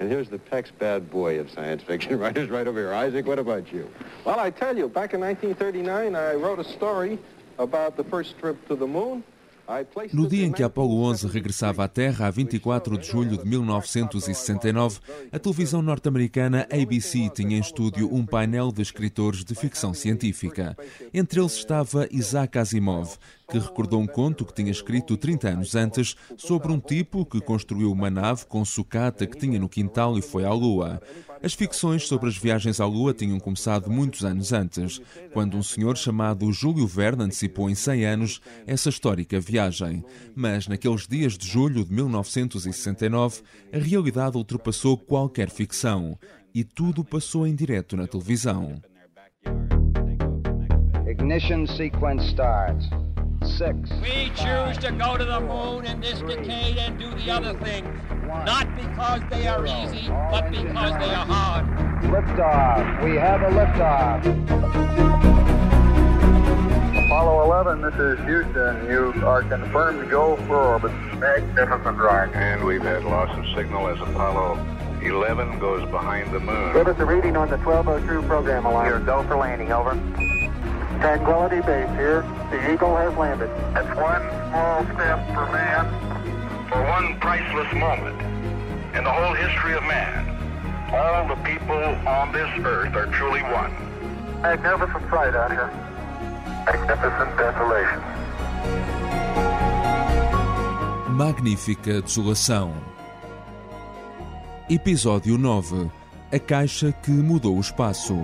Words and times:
And 0.00 0.10
here's 0.10 0.30
the 0.30 0.38
Peck's 0.38 0.70
bad 0.70 1.10
boy 1.10 1.38
of 1.38 1.50
science 1.50 1.82
fiction 1.82 2.18
writers 2.22 2.48
right 2.48 2.66
over 2.66 2.80
here. 2.80 2.94
Isaac, 2.94 3.26
what 3.26 3.38
about 3.38 3.70
you? 3.70 3.86
Well, 4.24 4.40
I 4.40 4.48
tell 4.50 4.74
you, 4.74 4.88
back 4.88 5.12
in 5.12 5.20
1939, 5.20 6.16
I 6.16 6.34
wrote 6.34 6.58
a 6.58 6.64
story 6.64 7.18
about 7.58 7.98
the 7.98 8.04
first 8.04 8.38
trip 8.38 8.66
to 8.68 8.74
the 8.74 8.86
moon. 8.86 9.22
No 10.12 10.26
dia 10.26 10.46
em 10.46 10.50
que 10.50 10.64
Apollo 10.64 11.00
11 11.00 11.28
regressava 11.28 11.84
à 11.84 11.88
Terra, 11.88 12.26
a 12.26 12.30
24 12.30 12.98
de 12.98 13.06
julho 13.06 13.38
de 13.38 13.46
1969, 13.46 14.98
a 15.30 15.38
televisão 15.38 15.80
norte-americana 15.80 16.66
ABC 16.72 17.30
tinha 17.32 17.56
em 17.56 17.60
estúdio 17.60 18.12
um 18.12 18.26
painel 18.26 18.72
de 18.72 18.82
escritores 18.82 19.44
de 19.44 19.54
ficção 19.54 19.94
científica. 19.94 20.76
Entre 21.14 21.38
eles 21.38 21.52
estava 21.52 22.08
Isaac 22.10 22.58
Asimov, 22.58 23.16
que 23.50 23.58
recordou 23.58 24.00
um 24.00 24.06
conto 24.06 24.44
que 24.44 24.54
tinha 24.54 24.70
escrito 24.70 25.16
30 25.16 25.48
anos 25.48 25.74
antes 25.74 26.16
sobre 26.36 26.70
um 26.70 26.78
tipo 26.78 27.26
que 27.26 27.40
construiu 27.40 27.90
uma 27.90 28.08
nave 28.08 28.46
com 28.46 28.64
sucata 28.64 29.26
que 29.26 29.36
tinha 29.36 29.58
no 29.58 29.68
quintal 29.68 30.16
e 30.16 30.22
foi 30.22 30.44
à 30.44 30.52
Lua. 30.52 31.00
As 31.42 31.54
ficções 31.54 32.06
sobre 32.06 32.28
as 32.28 32.36
viagens 32.36 32.80
à 32.80 32.86
Lua 32.86 33.12
tinham 33.12 33.40
começado 33.40 33.90
muitos 33.90 34.24
anos 34.24 34.52
antes, 34.52 35.00
quando 35.32 35.56
um 35.56 35.62
senhor 35.62 35.96
chamado 35.96 36.52
Júlio 36.52 36.86
Verne 36.86 37.24
antecipou 37.24 37.68
em 37.68 37.74
100 37.74 38.04
anos 38.04 38.40
essa 38.66 38.88
histórica 38.88 39.40
viagem. 39.40 40.04
Mas 40.34 40.68
naqueles 40.68 41.08
dias 41.08 41.36
de 41.36 41.46
julho 41.46 41.84
de 41.84 41.92
1969, 41.92 43.42
a 43.72 43.78
realidade 43.78 44.36
ultrapassou 44.36 44.96
qualquer 44.96 45.50
ficção 45.50 46.18
e 46.54 46.62
tudo 46.62 47.04
passou 47.04 47.46
em 47.46 47.54
direto 47.54 47.96
na 47.96 48.06
televisão. 48.06 48.80
Ignition 51.06 51.66
sequence 51.66 52.24
starts. 52.32 53.09
Six. 53.44 53.76
We 54.02 54.30
choose 54.34 54.78
to 54.78 54.94
go 54.98 55.16
to 55.16 55.24
the 55.24 55.40
moon 55.40 55.84
in 55.86 56.00
this 56.00 56.20
decade 56.20 56.78
and 56.78 56.98
do 56.98 57.10
the 57.10 57.30
other 57.30 57.54
things, 57.58 57.88
not 58.26 58.74
because 58.76 59.20
they 59.30 59.46
are 59.46 59.66
easy, 59.66 60.08
but 60.08 60.50
because 60.50 60.92
they 60.98 61.14
are 61.14 61.26
hard. 61.26 61.66
Liftoff. 62.04 63.04
We 63.04 63.16
have 63.16 63.42
a 63.42 63.50
liftoff. 63.50 64.24
Apollo 67.06 67.44
11, 67.44 67.82
this 67.82 67.94
is 67.94 68.24
Houston. 68.24 68.86
You 68.88 69.12
are 69.26 69.42
confirmed 69.42 70.00
to 70.00 70.06
go 70.06 70.36
for 70.46 70.56
orbit. 70.56 70.92
Magnificent 71.18 71.98
ride. 71.98 72.32
And 72.32 72.64
we've 72.64 72.82
had 72.82 73.04
loss 73.04 73.36
of 73.36 73.44
signal 73.54 73.88
as 73.88 74.00
Apollo 74.00 74.64
11 75.02 75.58
goes 75.58 75.88
behind 75.90 76.32
the 76.32 76.40
moon. 76.40 76.72
Give 76.72 76.86
us 76.86 76.98
a 76.98 77.04
reading 77.04 77.36
on 77.36 77.50
the 77.50 77.58
1202 77.58 78.26
program 78.26 78.64
alarm. 78.64 78.86
Here, 78.86 79.00
go 79.00 79.22
for 79.24 79.36
landing, 79.36 79.72
over. 79.72 79.94
Tranquility 81.00 81.60
Base 81.62 81.88
here. 81.96 82.22
The 82.50 82.72
Eagle 82.72 82.94
has 82.96 83.16
landed. 83.16 83.48
That's 83.72 83.88
one 83.96 84.20
small 84.50 84.84
step 84.84 85.18
for 85.32 85.46
man, 85.50 85.88
for 86.68 86.82
one 86.84 87.18
priceless 87.20 87.72
moment 87.72 88.20
in 88.94 89.04
the 89.04 89.10
whole 89.10 89.32
history 89.34 89.74
of 89.74 89.82
man. 89.84 90.28
All 90.92 91.26
the 91.26 91.36
people 91.42 91.82
on 92.06 92.32
this 92.32 92.50
earth 92.66 92.94
are 92.94 93.06
truly 93.12 93.42
one. 93.42 93.72
Magnificent 94.42 95.08
sight 95.08 95.34
out 95.34 95.50
here. 95.50 95.70
Magnificent 96.66 97.36
desolation. 97.38 98.00
Magnífica 101.16 102.02
desolação. 102.02 102.74
Episódio 104.68 105.38
9 105.38 105.90
A 106.32 106.38
caixa 106.38 106.92
que 106.92 107.10
mudou 107.10 107.56
o 107.56 107.60
espaço. 107.60 108.16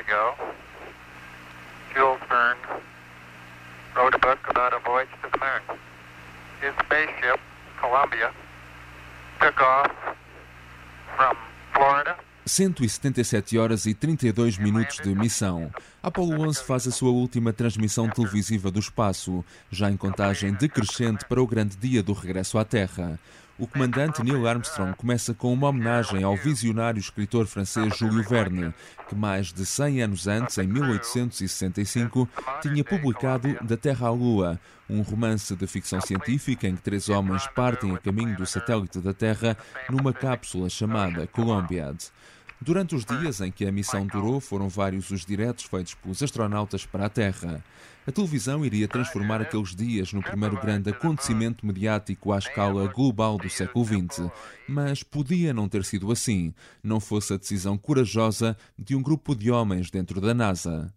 ago. 0.00 0.49
177 12.50 13.56
horas 13.58 13.86
e 13.86 13.94
32 13.94 14.58
minutos 14.58 14.96
de 14.96 15.14
missão. 15.14 15.70
Apollo 16.02 16.48
11 16.48 16.64
faz 16.64 16.84
a 16.88 16.90
sua 16.90 17.10
última 17.10 17.52
transmissão 17.52 18.08
televisiva 18.08 18.72
do 18.72 18.80
espaço, 18.80 19.44
já 19.70 19.88
em 19.88 19.96
contagem 19.96 20.52
decrescente 20.54 21.24
para 21.26 21.40
o 21.40 21.46
grande 21.46 21.76
dia 21.76 22.02
do 22.02 22.12
regresso 22.12 22.58
à 22.58 22.64
Terra. 22.64 23.20
O 23.56 23.68
comandante 23.68 24.24
Neil 24.24 24.48
Armstrong 24.48 24.96
começa 24.96 25.32
com 25.32 25.52
uma 25.52 25.68
homenagem 25.68 26.24
ao 26.24 26.34
visionário 26.34 26.98
escritor 26.98 27.46
francês 27.46 27.96
Júlio 27.96 28.28
Verne, 28.28 28.74
que 29.08 29.14
mais 29.14 29.52
de 29.52 29.64
100 29.64 30.02
anos 30.02 30.26
antes, 30.26 30.58
em 30.58 30.66
1865, 30.66 32.28
tinha 32.62 32.82
publicado 32.82 33.56
Da 33.62 33.76
Terra 33.76 34.08
à 34.08 34.10
Lua, 34.10 34.58
um 34.90 35.02
romance 35.02 35.54
de 35.54 35.66
ficção 35.66 36.00
científica 36.00 36.66
em 36.66 36.74
que 36.74 36.82
três 36.82 37.08
homens 37.08 37.46
partem 37.54 37.94
a 37.94 37.98
caminho 37.98 38.36
do 38.36 38.44
satélite 38.44 38.98
da 38.98 39.14
Terra 39.14 39.56
numa 39.88 40.12
cápsula 40.12 40.68
chamada 40.68 41.26
Columbiad. 41.26 42.10
Durante 42.62 42.94
os 42.94 43.06
dias 43.06 43.40
em 43.40 43.50
que 43.50 43.64
a 43.64 43.72
missão 43.72 44.06
durou, 44.06 44.38
foram 44.38 44.68
vários 44.68 45.10
os 45.10 45.24
diretos 45.24 45.64
feitos 45.64 45.94
pelos 45.94 46.22
astronautas 46.22 46.84
para 46.84 47.06
a 47.06 47.08
Terra. 47.08 47.64
A 48.06 48.12
televisão 48.12 48.64
iria 48.64 48.86
transformar 48.86 49.40
aqueles 49.40 49.74
dias 49.74 50.12
no 50.12 50.22
primeiro 50.22 50.60
grande 50.60 50.90
acontecimento 50.90 51.64
mediático 51.64 52.32
à 52.32 52.38
escala 52.38 52.86
global 52.88 53.38
do 53.38 53.48
século 53.48 53.84
XX. 53.84 54.30
Mas 54.68 55.02
podia 55.02 55.54
não 55.54 55.70
ter 55.70 55.84
sido 55.84 56.12
assim, 56.12 56.52
não 56.82 57.00
fosse 57.00 57.32
a 57.32 57.38
decisão 57.38 57.78
corajosa 57.78 58.54
de 58.78 58.94
um 58.94 59.02
grupo 59.02 59.34
de 59.34 59.50
homens 59.50 59.90
dentro 59.90 60.20
da 60.20 60.34
NASA. 60.34 60.92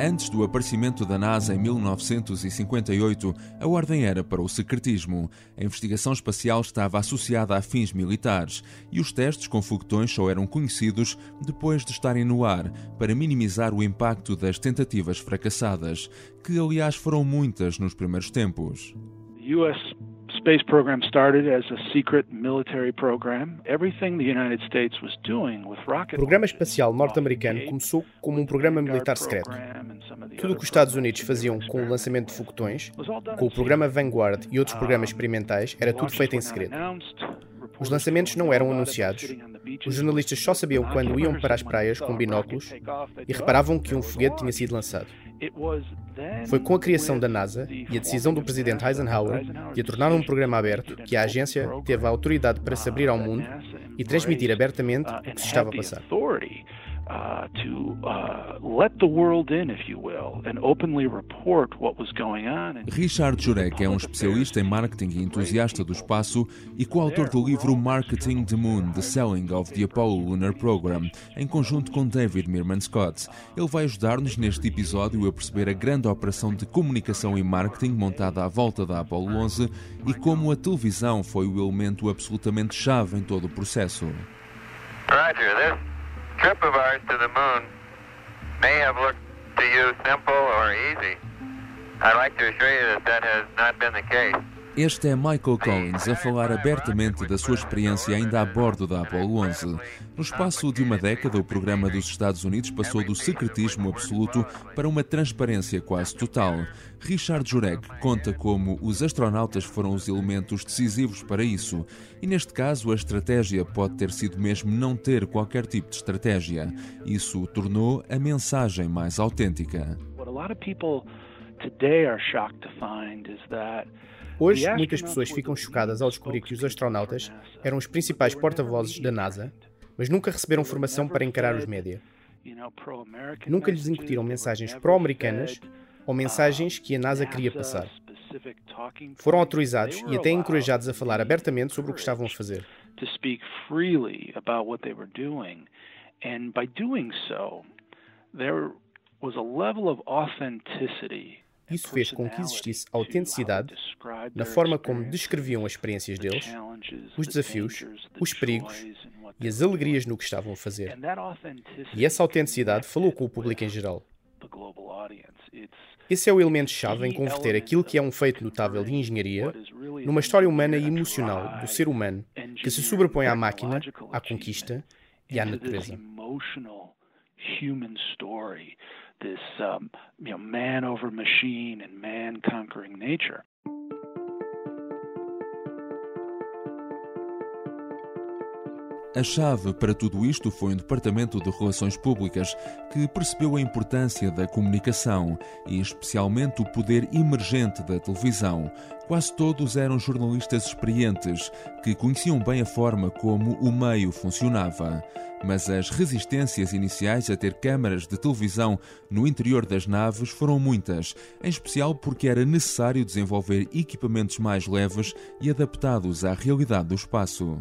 Antes 0.00 0.30
do 0.30 0.42
aparecimento 0.42 1.04
da 1.04 1.18
NASA 1.18 1.54
em 1.54 1.58
1958, 1.58 3.34
a 3.60 3.68
ordem 3.68 4.04
era 4.04 4.24
para 4.24 4.40
o 4.40 4.48
secretismo. 4.48 5.30
A 5.56 5.62
investigação 5.62 6.12
espacial 6.12 6.60
estava 6.62 6.98
associada 6.98 7.56
a 7.56 7.62
fins 7.62 7.92
militares 7.92 8.64
e 8.90 9.00
os 9.00 9.12
testes 9.12 9.46
com 9.46 9.60
foguetões 9.60 10.10
só 10.10 10.30
eram 10.30 10.46
conhecidos 10.46 11.18
depois 11.44 11.84
de 11.84 11.92
estarem 11.92 12.24
no 12.24 12.44
ar, 12.44 12.70
para 12.98 13.14
minimizar 13.14 13.74
o 13.74 13.82
impacto 13.82 14.34
das 14.34 14.58
tentativas 14.58 15.18
fracassadas, 15.18 16.08
que 16.42 16.58
aliás 16.58 16.96
foram 16.96 17.22
muitas 17.22 17.78
nos 17.78 17.94
primeiros 17.94 18.30
tempos. 18.30 18.94
US 19.38 19.94
space 20.42 20.62
program 20.64 21.00
started 21.04 21.46
as 21.48 21.64
a 21.70 21.78
secret 21.92 22.26
military 22.32 22.92
program. 22.92 23.60
Everything 23.64 24.18
the 24.18 24.24
United 24.24 24.60
States 24.66 25.00
was 25.00 25.16
doing 25.22 25.64
with 25.64 25.78
rocket 25.86 26.14
O 26.14 26.18
programa 26.18 26.44
espacial 26.44 26.92
norte-americano 26.92 27.64
começou 27.66 28.04
como 28.20 28.40
um 28.40 28.46
programa 28.46 28.82
militar 28.82 29.16
secreto. 29.16 29.50
Tudo 30.38 30.54
o 30.54 30.56
que 30.56 30.62
os 30.62 30.68
Estados 30.68 30.96
Unidos 30.96 31.20
faziam 31.20 31.60
com 31.68 31.84
o 31.84 31.88
lançamento 31.88 32.28
de 32.28 32.34
foguetões, 32.34 32.90
com 33.38 33.46
o 33.46 33.50
programa 33.50 33.88
Vanguard 33.88 34.46
e 34.50 34.58
outros 34.58 34.76
programas 34.76 35.10
experimentais, 35.10 35.76
era 35.80 35.92
tudo 35.92 36.10
feito 36.10 36.34
em 36.34 36.40
segredo. 36.40 36.74
Os 37.78 37.88
lançamentos 37.88 38.34
não 38.34 38.52
eram 38.52 38.72
anunciados. 38.72 39.36
Os 39.86 39.94
jornalistas 39.94 40.38
só 40.38 40.54
sabiam 40.54 40.84
quando 40.84 41.18
iam 41.18 41.40
para 41.40 41.54
as 41.54 41.62
praias 41.62 42.00
com 42.00 42.16
binóculos 42.16 42.72
e 43.26 43.32
reparavam 43.32 43.78
que 43.78 43.94
um 43.94 44.02
foguete 44.02 44.36
tinha 44.36 44.52
sido 44.52 44.72
lançado. 44.72 45.06
Foi 46.46 46.60
com 46.60 46.74
a 46.74 46.78
criação 46.78 47.18
da 47.18 47.28
NASA 47.28 47.66
e 47.70 47.96
a 47.96 48.00
decisão 48.00 48.32
do 48.32 48.42
presidente 48.42 48.84
Eisenhower 48.84 49.44
de 49.74 49.80
a 49.80 49.84
tornar 49.84 50.12
um 50.12 50.22
programa 50.22 50.56
aberto 50.56 50.94
que 50.96 51.16
a 51.16 51.22
agência 51.22 51.68
teve 51.84 52.06
a 52.06 52.08
autoridade 52.08 52.60
para 52.60 52.76
se 52.76 52.88
abrir 52.88 53.08
ao 53.08 53.18
mundo 53.18 53.44
e 53.98 54.04
transmitir 54.04 54.52
abertamente 54.52 55.10
o 55.10 55.34
que 55.34 55.40
se 55.40 55.46
estava 55.48 55.70
a 55.70 55.76
passar. 55.76 56.02
Uh, 57.08 57.48
to 57.62 57.96
uh, 58.06 58.58
let 58.62 58.96
the 59.00 59.06
world 59.06 59.50
in, 59.50 59.70
if 59.70 59.88
you 59.88 59.98
will, 59.98 60.40
and 60.46 60.58
openly 60.60 61.06
report 61.06 61.78
what 61.80 61.98
was 61.98 62.10
going 62.12 62.46
on. 62.46 62.84
Richard 62.92 63.42
Jurek 63.42 63.82
é 63.82 63.88
um 63.88 63.96
especialista 63.96 64.60
em 64.60 64.62
marketing 64.62 65.10
e 65.10 65.22
entusiasta 65.22 65.82
do 65.82 65.92
espaço 65.92 66.46
e 66.78 66.86
coautor 66.86 67.28
do 67.28 67.44
livro 67.44 67.76
Marketing 67.76 68.44
the 68.44 68.54
Moon: 68.54 68.92
The 68.92 69.02
Selling 69.02 69.52
of 69.52 69.72
the 69.72 69.82
Apollo 69.82 70.30
Lunar 70.30 70.54
Program, 70.54 71.02
em 71.36 71.46
conjunto 71.46 71.90
com 71.90 72.06
David 72.06 72.48
Mirman 72.48 72.80
Scott. 72.80 73.28
Ele 73.56 73.68
vai 73.68 73.84
ajudar-nos 73.84 74.36
neste 74.36 74.68
episódio 74.68 75.26
a 75.26 75.32
perceber 75.32 75.68
a 75.68 75.72
grande 75.72 76.06
operação 76.06 76.54
de 76.54 76.64
comunicação 76.64 77.36
e 77.36 77.42
marketing 77.42 77.92
montada 77.92 78.44
à 78.44 78.48
volta 78.48 78.86
da 78.86 79.00
Apollo 79.00 79.36
11 79.38 79.68
e 80.06 80.14
como 80.14 80.52
a 80.52 80.56
televisão 80.56 81.24
foi 81.24 81.48
o 81.48 81.58
elemento 81.58 82.08
absolutamente 82.08 82.76
chave 82.76 83.18
em 83.18 83.22
todo 83.22 83.46
o 83.46 83.50
processo. 83.50 84.06
Roger, 85.10 85.54
this 85.56 85.91
trip 86.42 86.60
of 86.64 86.74
ours 86.74 87.00
to 87.08 87.16
the 87.18 87.28
moon 87.28 87.68
may 88.60 88.74
have 88.80 88.96
looked 88.96 89.22
to 89.56 89.64
you 89.64 89.94
simple 90.04 90.34
or 90.34 90.74
easy. 90.74 91.16
I'd 92.00 92.16
like 92.16 92.36
to 92.38 92.48
assure 92.48 92.74
you 92.74 92.98
that 92.98 93.06
that 93.06 93.22
has 93.22 93.44
not 93.56 93.78
been 93.78 93.92
the 93.92 94.02
case. 94.02 94.34
Este 94.74 95.08
é 95.08 95.14
Michael 95.14 95.58
Collins 95.62 96.08
a 96.08 96.16
falar 96.16 96.50
abertamente 96.50 97.26
da 97.26 97.36
sua 97.36 97.56
experiência 97.56 98.16
ainda 98.16 98.40
a 98.40 98.46
bordo 98.46 98.86
da 98.86 99.02
Apollo 99.02 99.40
11. 99.40 99.66
No 100.16 100.22
espaço 100.22 100.72
de 100.72 100.82
uma 100.82 100.96
década, 100.96 101.38
o 101.38 101.44
programa 101.44 101.90
dos 101.90 102.06
Estados 102.06 102.42
Unidos 102.42 102.70
passou 102.70 103.04
do 103.04 103.14
secretismo 103.14 103.90
absoluto 103.90 104.42
para 104.74 104.88
uma 104.88 105.04
transparência 105.04 105.78
quase 105.82 106.16
total. 106.16 106.54
Richard 107.00 107.48
Jurek 107.48 107.86
conta 108.00 108.32
como 108.32 108.78
os 108.80 109.02
astronautas 109.02 109.62
foram 109.62 109.90
os 109.90 110.08
elementos 110.08 110.64
decisivos 110.64 111.22
para 111.22 111.44
isso. 111.44 111.84
E 112.22 112.26
neste 112.26 112.54
caso, 112.54 112.92
a 112.92 112.94
estratégia 112.94 113.66
pode 113.66 113.98
ter 113.98 114.10
sido 114.10 114.40
mesmo 114.40 114.70
não 114.70 114.96
ter 114.96 115.26
qualquer 115.26 115.66
tipo 115.66 115.90
de 115.90 115.96
estratégia. 115.96 116.72
Isso 117.04 117.46
tornou 117.48 118.02
a 118.08 118.18
mensagem 118.18 118.88
mais 118.88 119.18
autêntica. 119.18 119.98
A 123.60 123.84
Hoje, 124.44 124.68
muitas 124.74 125.00
pessoas 125.00 125.30
ficam 125.30 125.54
chocadas 125.54 126.02
ao 126.02 126.08
descobrir 126.08 126.40
que 126.40 126.52
os 126.52 126.64
astronautas 126.64 127.30
eram 127.62 127.76
os 127.76 127.86
principais 127.86 128.34
porta-vozes 128.34 128.98
da 128.98 129.12
NASA, 129.12 129.52
mas 129.96 130.08
nunca 130.08 130.32
receberam 130.32 130.64
formação 130.64 131.06
para 131.06 131.24
encarar 131.24 131.54
os 131.54 131.64
média. 131.64 132.02
Nunca 133.46 133.70
lhes 133.70 133.86
incutiram 133.86 134.24
mensagens 134.24 134.74
pró-americanas 134.74 135.60
ou 136.04 136.12
mensagens 136.12 136.80
que 136.80 136.96
a 136.96 136.98
NASA 136.98 137.24
queria 137.24 137.52
passar. 137.52 137.88
Foram 139.14 139.38
autorizados 139.38 140.02
e 140.08 140.16
até 140.16 140.30
encorajados 140.30 140.88
a 140.88 140.94
falar 140.94 141.20
abertamente 141.20 141.72
sobre 141.72 141.92
o 141.92 141.94
que 141.94 142.00
estavam 142.00 142.26
a 142.26 142.28
fazer. 142.28 142.66
And 146.24 146.52
by 146.52 146.66
doing 146.66 147.12
so, 147.26 147.64
there 148.32 148.70
was 149.20 149.34
a 149.34 149.42
level 149.42 149.88
of 149.88 150.00
authenticity 150.06 151.41
isso 151.74 151.88
fez 151.88 152.10
com 152.10 152.28
que 152.28 152.40
existisse 152.40 152.86
autenticidade 152.92 153.74
na 154.34 154.44
forma 154.44 154.78
como 154.78 155.04
descreviam 155.04 155.64
as 155.64 155.72
experiências 155.72 156.18
deles, 156.18 156.46
os 157.16 157.26
desafios, 157.26 157.84
os 158.20 158.32
perigos 158.32 158.86
e 159.40 159.48
as 159.48 159.60
alegrias 159.62 160.06
no 160.06 160.16
que 160.16 160.24
estavam 160.24 160.52
a 160.52 160.56
fazer. 160.56 160.98
E 161.94 162.04
essa 162.04 162.22
autenticidade 162.22 162.86
falou 162.86 163.12
com 163.12 163.24
o 163.24 163.28
público 163.28 163.64
em 163.64 163.68
geral. 163.68 164.06
Esse 166.10 166.28
é 166.28 166.32
o 166.32 166.40
elemento-chave 166.40 167.06
em 167.06 167.12
converter 167.12 167.56
aquilo 167.56 167.82
que 167.82 167.96
é 167.96 168.02
um 168.02 168.12
feito 168.12 168.44
notável 168.44 168.84
de 168.84 168.92
engenharia 168.92 169.52
numa 170.04 170.20
história 170.20 170.48
humana 170.48 170.76
e 170.76 170.84
emocional 170.84 171.60
do 171.60 171.66
ser 171.66 171.88
humano 171.88 172.24
que 172.56 172.70
se 172.70 172.82
sobrepõe 172.82 173.26
à 173.26 173.34
máquina, 173.34 173.80
à 174.12 174.20
conquista 174.20 174.84
e 175.30 175.40
à 175.40 175.44
natureza. 175.44 175.98
This 179.22 179.38
um, 179.60 179.90
you 180.18 180.30
know 180.30 180.38
man 180.38 180.84
over 180.84 181.10
machine 181.10 181.80
and 181.80 182.00
man 182.00 182.40
conquering 182.48 182.98
nature. 182.98 183.44
A 189.14 189.22
chave 189.22 189.74
para 189.74 189.92
tudo 189.92 190.24
isto 190.24 190.50
foi 190.50 190.72
um 190.72 190.76
Departamento 190.76 191.38
de 191.38 191.50
Relações 191.50 191.98
Públicas 191.98 192.56
que 192.90 193.06
percebeu 193.06 193.56
a 193.56 193.60
importância 193.60 194.30
da 194.30 194.46
comunicação 194.46 195.38
e, 195.66 195.78
especialmente, 195.78 196.62
o 196.62 196.72
poder 196.72 197.06
emergente 197.12 197.82
da 197.82 198.00
televisão. 198.00 198.72
Quase 199.06 199.30
todos 199.36 199.76
eram 199.76 199.98
jornalistas 199.98 200.64
experientes 200.64 201.52
que 201.84 201.94
conheciam 201.94 202.38
bem 202.38 202.62
a 202.62 202.64
forma 202.64 203.10
como 203.10 203.52
o 203.56 203.70
meio 203.70 204.10
funcionava. 204.12 205.04
Mas 205.44 205.68
as 205.68 205.90
resistências 205.90 206.72
iniciais 206.72 207.28
a 207.28 207.36
ter 207.36 207.52
câmaras 207.52 208.06
de 208.06 208.18
televisão 208.18 208.78
no 209.10 209.26
interior 209.26 209.66
das 209.66 209.86
naves 209.86 210.30
foram 210.30 210.58
muitas, 210.58 211.14
em 211.44 211.50
especial 211.50 211.94
porque 211.94 212.28
era 212.28 212.46
necessário 212.46 213.04
desenvolver 213.04 213.68
equipamentos 213.74 214.38
mais 214.38 214.66
leves 214.66 215.12
e 215.38 215.50
adaptados 215.50 216.24
à 216.24 216.32
realidade 216.32 216.88
do 216.88 216.94
espaço. 216.94 217.58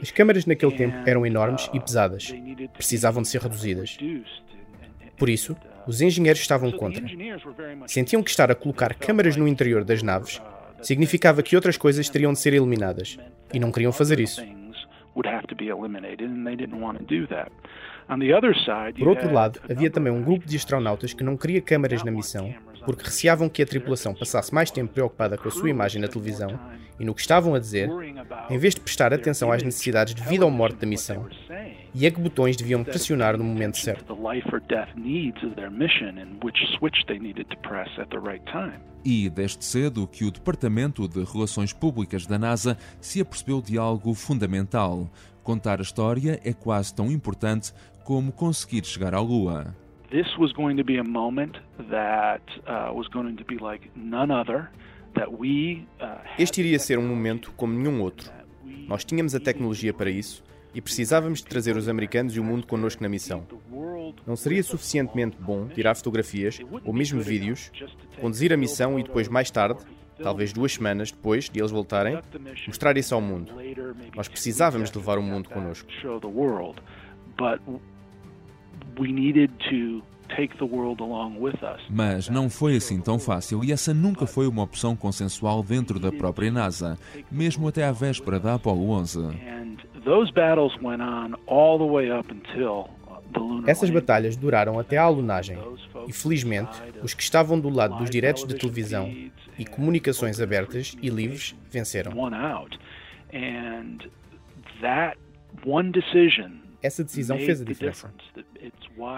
As 0.00 0.10
câmaras 0.10 0.46
naquele 0.46 0.72
tempo 0.72 0.96
eram 1.06 1.26
enormes 1.26 1.68
e 1.74 1.78
uh, 1.78 1.82
pesadas. 1.82 2.34
Precisavam 2.72 3.22
de 3.22 3.28
ser 3.28 3.42
reduzidas. 3.42 3.98
Por 5.18 5.28
isso, 5.28 5.56
os 5.86 6.00
engenheiros 6.00 6.40
estavam 6.40 6.70
contra. 6.72 7.04
Sentiam 7.86 8.22
que 8.22 8.30
estar 8.30 8.50
a 8.50 8.54
colocar 8.54 8.94
câmaras 8.94 9.36
no 9.36 9.46
interior 9.46 9.84
das 9.84 10.02
naves 10.02 10.38
uh, 10.38 10.42
significava 10.82 11.42
que 11.42 11.54
outras 11.56 11.76
coisas 11.76 12.08
teriam 12.08 12.32
de 12.32 12.38
ser 12.38 12.54
eliminadas, 12.54 13.18
e 13.52 13.60
não 13.60 13.70
queriam 13.70 13.92
fazer 13.92 14.18
isso. 14.18 14.42
Por 18.98 19.08
outro 19.08 19.32
lado, 19.32 19.60
havia 19.70 19.90
também 19.90 20.12
um 20.12 20.22
grupo 20.22 20.46
de 20.46 20.56
astronautas 20.56 21.12
que 21.12 21.22
não 21.22 21.36
queria 21.36 21.60
câmaras 21.60 22.02
na 22.02 22.10
missão 22.10 22.54
porque 22.84 23.04
receavam 23.04 23.48
que 23.48 23.62
a 23.62 23.66
tripulação 23.66 24.14
passasse 24.14 24.52
mais 24.52 24.70
tempo 24.70 24.92
preocupada 24.92 25.36
com 25.38 25.48
a 25.48 25.50
sua 25.50 25.70
imagem 25.70 26.00
na 26.00 26.08
televisão 26.08 26.58
e 26.98 27.04
no 27.04 27.14
que 27.14 27.20
estavam 27.20 27.54
a 27.54 27.58
dizer, 27.58 27.88
em 28.50 28.58
vez 28.58 28.74
de 28.74 28.80
prestar 28.80 29.12
atenção 29.12 29.50
às 29.50 29.62
necessidades 29.62 30.14
de 30.14 30.22
vida 30.22 30.44
ou 30.44 30.50
morte 30.50 30.76
da 30.76 30.86
missão, 30.86 31.28
e 31.94 32.06
a 32.06 32.10
que 32.10 32.20
botões 32.20 32.56
deviam 32.56 32.84
pressionar 32.84 33.36
no 33.36 33.44
momento 33.44 33.78
certo. 33.78 34.16
E 39.04 39.28
desde 39.28 39.64
cedo 39.64 40.06
que 40.06 40.24
o 40.24 40.30
Departamento 40.30 41.08
de 41.08 41.24
Relações 41.24 41.72
Públicas 41.72 42.26
da 42.26 42.38
NASA 42.38 42.78
se 43.00 43.20
apercebeu 43.20 43.60
de 43.60 43.76
algo 43.76 44.14
fundamental. 44.14 45.10
Contar 45.42 45.80
a 45.80 45.82
história 45.82 46.40
é 46.44 46.52
quase 46.52 46.94
tão 46.94 47.10
importante 47.10 47.72
como 48.04 48.30
conseguir 48.30 48.84
chegar 48.84 49.12
à 49.14 49.20
Lua. 49.20 49.81
This 50.12 50.36
was 50.38 50.52
going 50.52 50.76
to 50.76 50.84
be 50.84 50.98
a 50.98 51.04
moment 51.04 51.56
that 51.90 52.42
uh, 52.66 52.92
was 52.94 53.08
going 53.08 53.34
to 53.36 53.44
be 53.44 53.58
like 53.58 53.90
none 53.96 54.30
other. 54.30 54.70
Uh, 55.16 56.16
este 56.38 56.60
iria 56.60 56.78
ser 56.78 56.98
um 56.98 57.06
momento 57.06 57.52
como 57.56 57.72
nenhum 57.72 58.00
outro. 58.00 58.30
Nós 58.86 59.04
tínhamos 59.04 59.34
a 59.34 59.40
tecnologia 59.40 59.92
para 59.92 60.10
isso 60.10 60.44
e 60.74 60.80
precisávamos 60.80 61.40
de 61.40 61.46
trazer 61.46 61.76
os 61.76 61.88
americanos 61.88 62.36
e 62.36 62.40
o 62.40 62.44
mundo 62.44 62.66
connosco 62.66 63.02
na 63.02 63.08
missão. 63.08 63.46
Não 64.26 64.36
seria 64.36 64.62
suficientemente 64.62 65.36
bom 65.38 65.66
tirar 65.68 65.94
fotografias 65.94 66.58
ou 66.84 66.92
mesmo 66.92 67.20
vídeos, 67.20 67.70
conduzir 68.20 68.52
a 68.52 68.56
missão 68.56 68.98
e 68.98 69.02
depois, 69.02 69.28
mais 69.28 69.50
tarde, 69.50 69.82
talvez 70.22 70.52
duas 70.52 70.74
semanas 70.74 71.10
depois 71.10 71.50
de 71.50 71.60
eles 71.60 71.70
voltarem, 71.70 72.18
mostrar 72.66 72.96
isso 72.96 73.14
ao 73.14 73.20
mundo. 73.20 73.52
Nós 74.14 74.28
precisávamos 74.28 74.90
de 74.90 74.98
levar 74.98 75.18
o 75.18 75.22
mundo 75.22 75.48
connosco. 75.48 75.88
Mas 81.90 82.28
não 82.28 82.48
foi 82.48 82.76
assim 82.76 83.00
tão 83.00 83.18
fácil 83.18 83.62
e 83.62 83.72
essa 83.72 83.92
nunca 83.92 84.26
foi 84.26 84.46
uma 84.46 84.62
opção 84.62 84.96
consensual 84.96 85.62
dentro 85.62 85.98
da 85.98 86.10
própria 86.10 86.50
NASA, 86.50 86.98
mesmo 87.30 87.68
até 87.68 87.84
à 87.84 87.92
véspera 87.92 88.40
da 88.40 88.54
Apollo 88.54 88.90
11. 88.90 89.18
Essas 93.66 93.90
batalhas 93.90 94.36
duraram 94.36 94.78
até 94.78 94.98
à 94.98 95.04
alunagem 95.04 95.58
e, 96.06 96.12
felizmente, 96.12 96.82
os 97.02 97.14
que 97.14 97.22
estavam 97.22 97.58
do 97.58 97.68
lado 97.68 97.96
dos 97.96 98.10
diretos 98.10 98.46
de 98.46 98.54
televisão 98.54 99.10
e 99.58 99.64
comunicações 99.64 100.40
abertas 100.40 100.96
e 101.00 101.08
livres 101.08 101.54
venceram. 101.70 102.12
essa 106.82 107.04
decisão 107.04 107.38
fez 107.38 107.60
a 107.60 107.64
diferença. 107.64 108.12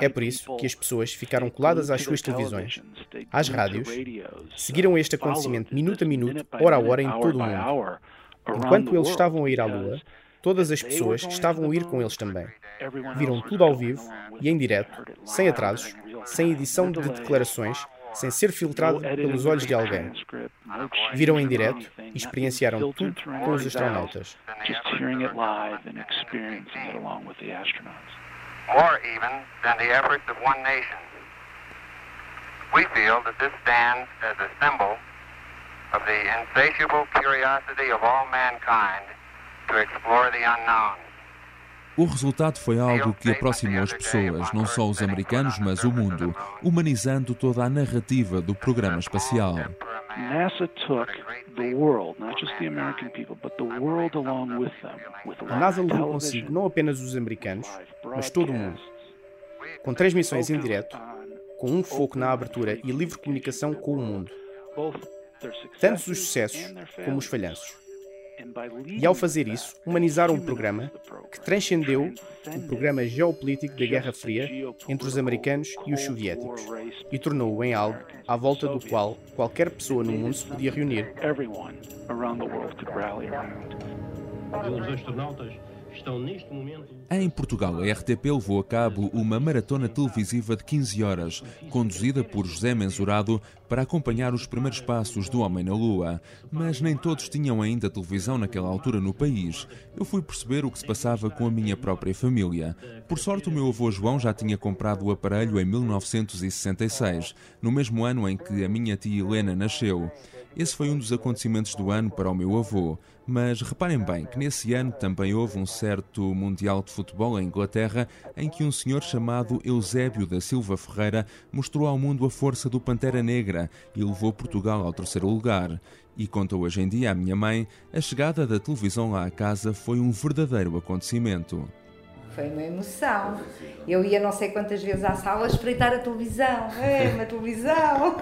É 0.01 0.09
por 0.09 0.23
isso 0.23 0.57
que 0.57 0.67
as 0.67 0.75
pessoas 0.75 1.13
ficaram 1.13 1.51
coladas 1.51 1.91
às 1.91 2.03
suas 2.03 2.21
televisões, 2.23 2.83
às 3.33 3.49
rádios, 3.49 3.89
seguiram 4.57 4.97
este 4.97 5.17
acontecimento 5.17 5.75
minuto 5.75 6.05
a 6.05 6.07
minuto, 6.07 6.47
hora 6.61 6.77
a 6.77 6.81
hora 6.81 7.03
em 7.03 7.11
todo 7.11 7.37
o 7.37 7.43
mundo. 7.43 7.99
Enquanto 8.57 8.95
eles 8.95 9.09
estavam 9.09 9.45
a 9.45 9.51
ir 9.51 9.61
à 9.61 9.65
Lua, 9.67 10.01
todas 10.43 10.71
as 10.71 10.83
pessoas 10.83 11.23
estavam 11.23 11.71
a 11.71 11.75
ir 11.75 11.85
com 11.85 12.01
eles 12.01 12.17
também. 12.17 12.47
Viram 13.17 13.41
tudo 13.41 13.65
ao 13.65 13.75
vivo 13.75 14.03
e 14.41 14.49
em 14.49 14.59
direto, 14.59 15.05
sem 15.25 15.49
atrasos, 15.49 15.95
sem 16.27 16.51
edição 16.53 16.91
de 16.91 17.01
declarações, 17.01 17.87
sem 18.13 18.31
ser 18.31 18.53
filtrado 18.53 19.01
pelos 19.01 19.47
olhos 19.47 19.67
de 19.67 19.75
alguém. 19.75 20.13
Viram 21.15 21.41
em 21.41 21.49
direto 21.49 21.91
e 21.99 22.17
experienciaram 22.17 22.93
tudo 22.93 23.15
com 23.23 23.53
os 23.53 23.67
astronautas. 23.67 24.37
More 28.69 28.99
even 29.05 29.31
than 29.63 29.77
the 29.79 29.91
efforts 29.93 30.25
of 30.29 30.37
one 30.43 30.63
nation. 30.63 30.99
We 32.75 32.85
feel 32.95 33.23
that 33.25 33.39
this 33.39 33.53
stands 33.63 34.09
as 34.23 34.37
a 34.41 34.51
symbol 34.61 34.97
of 35.93 36.03
the 36.07 36.21
insatiable 36.41 37.07
curiosity 37.15 37.91
of 37.93 38.03
all 38.03 38.27
mankind 38.31 39.05
to 39.69 39.79
explore 39.79 40.31
the 40.31 40.43
unknown. 40.43 40.99
O 41.97 42.05
resultado 42.07 42.59
foi 42.59 42.81
algo 42.81 43.15
que 43.15 43.31
aproximou 43.31 43.85
as 43.85 43.93
pessoas, 43.93 44.53
não 44.53 44.67
só 44.67 44.89
os 44.89 45.01
americanos, 45.01 45.61
mas 45.61 45.85
o 45.85 45.93
mundo, 45.93 46.35
humanizando 46.61 47.37
toda 47.37 47.63
a 47.63 47.69
narrativa 47.69 48.41
do 48.41 48.53
programa 48.53 48.99
espacial. 48.99 49.55
A 55.49 55.57
NASA 55.57 55.83
levou 55.83 56.13
consigo 56.13 56.53
não 56.53 56.67
apenas 56.67 57.01
os 57.01 57.17
americanos, 57.17 57.69
mas 58.05 58.31
todo 58.31 58.51
o 58.51 58.55
mundo. 58.55 58.81
Com 59.83 59.95
transmissões 59.95 60.51
em 60.51 60.59
direto, 60.59 60.97
com 61.59 61.71
um 61.71 61.83
foco 61.83 62.19
na 62.19 62.31
abertura 62.31 62.79
e 62.83 62.93
livre 62.93 63.19
comunicação 63.19 63.75
com 63.75 63.95
o 63.95 64.01
mundo. 64.01 64.31
Tanto 65.81 65.97
os 65.97 66.19
sucessos 66.19 66.73
como 67.05 67.19
os 67.19 67.27
falhanços. 67.27 67.84
E 68.87 69.07
ao 69.07 69.15
fazer 69.15 69.49
isso, 69.49 69.75
humanizaram 69.87 70.35
um 70.35 70.41
programa 70.41 70.91
que 71.31 71.41
transcendeu 71.41 72.13
o 72.47 72.61
programa 72.67 73.05
geopolítico 73.07 73.77
da 73.77 73.87
Guerra 73.87 74.13
Fria 74.13 74.49
entre 74.89 75.09
os 75.09 75.17
americanos 75.17 75.75
e 75.87 75.95
os 75.95 76.01
soviéticos 76.01 76.63
e 77.11 77.19
tornou-o 77.19 77.63
em 77.65 77.75
algo 77.75 77.99
à 78.27 78.37
volta 78.37 78.69
do 78.69 78.81
qual 78.81 79.17
qualquer 79.35 79.71
pessoa 79.71 80.05
no 80.05 80.13
mundo 80.13 80.35
se 80.35 80.47
podia 80.47 80.71
reunir. 80.71 81.13
Os 84.53 84.89
astronautas 84.89 85.53
estão 85.97 86.19
neste 86.19 86.53
momento. 86.53 86.95
Em 87.11 87.29
Portugal, 87.31 87.81
a 87.81 87.93
RTP 87.93 88.25
levou 88.25 88.61
a 88.61 88.65
cabo 88.65 89.11
uma 89.13 89.39
maratona 89.39 89.89
televisiva 89.89 90.57
de 90.57 90.65
15 90.65 91.03
horas, 91.03 91.43
conduzida 91.71 92.25
por 92.25 92.47
José 92.47 92.75
Mensurado 92.75 93.41
para 93.69 93.83
acompanhar 93.83 94.35
os 94.35 94.47
primeiros 94.47 94.81
passos 94.81 95.29
do 95.29 95.41
homem 95.41 95.65
na 95.65 95.73
Lua. 95.73 96.21
Mas 96.51 96.81
nem 96.81 96.97
todos 96.97 97.29
tinham 97.29 97.63
ainda 97.63 97.91
televisão 97.91 98.39
naquela 98.39 98.69
altura 98.69 99.01
no 99.01 99.15
país. 99.15 99.67
Eu 99.97 100.05
fui 100.05 100.23
perceber 100.23 100.65
o 100.65 100.71
que 100.71 100.79
se 100.79 100.87
passava 100.87 101.31
com 101.31 101.47
a 101.47 101.51
minha 101.51 101.77
própria 101.77 102.15
família. 102.15 102.77
Por 103.09 103.19
sorte, 103.19 103.49
o 103.49 103.53
meu 103.53 103.69
avô 103.69 103.91
João 103.91 104.19
já 104.19 104.33
tinha 104.33 104.57
comprado 104.57 105.05
o 105.05 105.11
aparelho 105.11 105.59
em 105.61 105.65
1966, 105.65 107.35
no 107.61 107.73
mesmo 107.73 108.05
ano 108.05 108.29
em 108.29 108.37
que 108.37 108.65
a 108.65 108.69
minha 108.69 108.97
tia 108.97 109.21
Helena 109.21 109.55
nasceu. 109.55 110.11
Esse 110.57 110.77
foi 110.77 110.89
um 110.89 110.97
dos 110.97 111.13
acontecimentos 111.13 111.75
do 111.75 111.91
ano 111.91 112.09
para 112.11 112.31
o 112.31 112.35
meu 112.35 112.57
avô. 112.57 112.97
Mas 113.27 113.61
reparem 113.61 113.99
bem 113.99 114.25
que 114.27 114.39
nesse 114.39 114.73
ano 114.75 114.93
também 114.93 115.35
houve 115.35 115.59
um 115.59 115.67
certo 115.67 116.35
Mundial 116.35 116.83
de 116.83 116.93
Futebol 116.93 117.41
em 117.41 117.47
Inglaterra 117.47 118.07
em 118.37 118.49
que 118.49 118.63
um 118.63 118.71
senhor 118.71 119.03
chamado 119.03 119.61
Eusébio 119.65 120.27
da 120.27 120.41
Silva 120.41 120.77
Ferreira 120.77 121.27
mostrou 121.51 121.89
ao 121.89 121.99
mundo 121.99 122.25
a 122.25 122.31
força 122.31 122.69
do 122.69 122.79
Pantera 122.79 123.23
Negra 123.23 123.69
e 123.97 124.05
levou 124.05 124.33
Portugal 124.33 124.85
ao 124.85 124.93
terceiro 124.93 125.29
lugar. 125.29 125.81
E 126.17 126.29
contou 126.29 126.61
hoje 126.61 126.83
em 126.83 126.89
dia 126.89 127.11
à 127.11 127.15
minha 127.15 127.35
mãe, 127.35 127.67
a 127.93 128.01
chegada 128.01 128.47
da 128.47 128.61
televisão 128.61 129.11
lá 129.11 129.25
à 129.25 129.31
casa 129.31 129.75
foi 129.75 129.99
um 129.99 130.13
verdadeiro 130.13 130.77
acontecimento. 130.77 131.69
Foi 132.35 132.49
uma 132.49 132.63
emoção. 132.63 133.41
Eu 133.87 134.05
ia 134.05 134.19
não 134.19 134.33
sei 134.33 134.51
quantas 134.51 134.83
vezes 134.83 135.05
à 135.05 135.15
sala 135.15 135.47
espreitar 135.47 135.93
a 135.93 135.99
televisão. 135.99 136.69
É, 136.83 137.11
uma 137.15 137.25
televisão. 137.25 138.17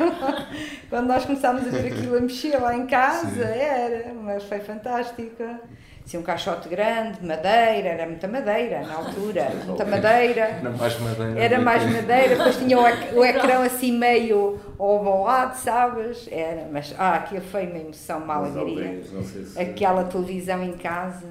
Quando 0.90 1.06
nós 1.06 1.24
começámos 1.24 1.66
a 1.66 1.70
ver 1.70 1.92
aquilo 1.92 2.16
a 2.16 2.20
mexer 2.20 2.58
lá 2.58 2.76
em 2.76 2.86
casa, 2.86 3.44
era, 3.44 4.12
mas 4.12 4.44
foi 4.44 4.60
fantástico. 4.60 5.42
Assim, 6.04 6.18
um 6.18 6.22
caixote 6.22 6.68
grande, 6.68 7.24
madeira, 7.24 7.88
era 7.88 8.06
muita 8.06 8.26
madeira 8.26 8.82
na 8.82 8.96
altura, 8.96 9.50
muita 9.64 9.84
madeira. 9.84 10.40
Era 10.40 10.70
mais 10.70 10.98
madeira. 10.98 11.40
Era 11.40 11.60
mais 11.60 11.84
madeira, 11.84 12.36
depois 12.36 12.56
tinha 12.56 12.78
o, 12.78 12.82
o 13.18 13.24
ecrã 13.24 13.64
assim 13.64 13.96
meio 13.96 14.60
ovalado, 14.76 15.56
sabes? 15.56 16.28
Era, 16.30 16.66
mas 16.70 16.92
ah, 16.98 17.14
aquilo 17.14 17.42
foi 17.42 17.66
uma 17.66 17.78
emoção, 17.78 18.18
uma 18.18 18.34
alegria. 18.34 19.00
Aquela 19.56 20.04
televisão 20.04 20.62
em 20.64 20.72
casa. 20.72 21.28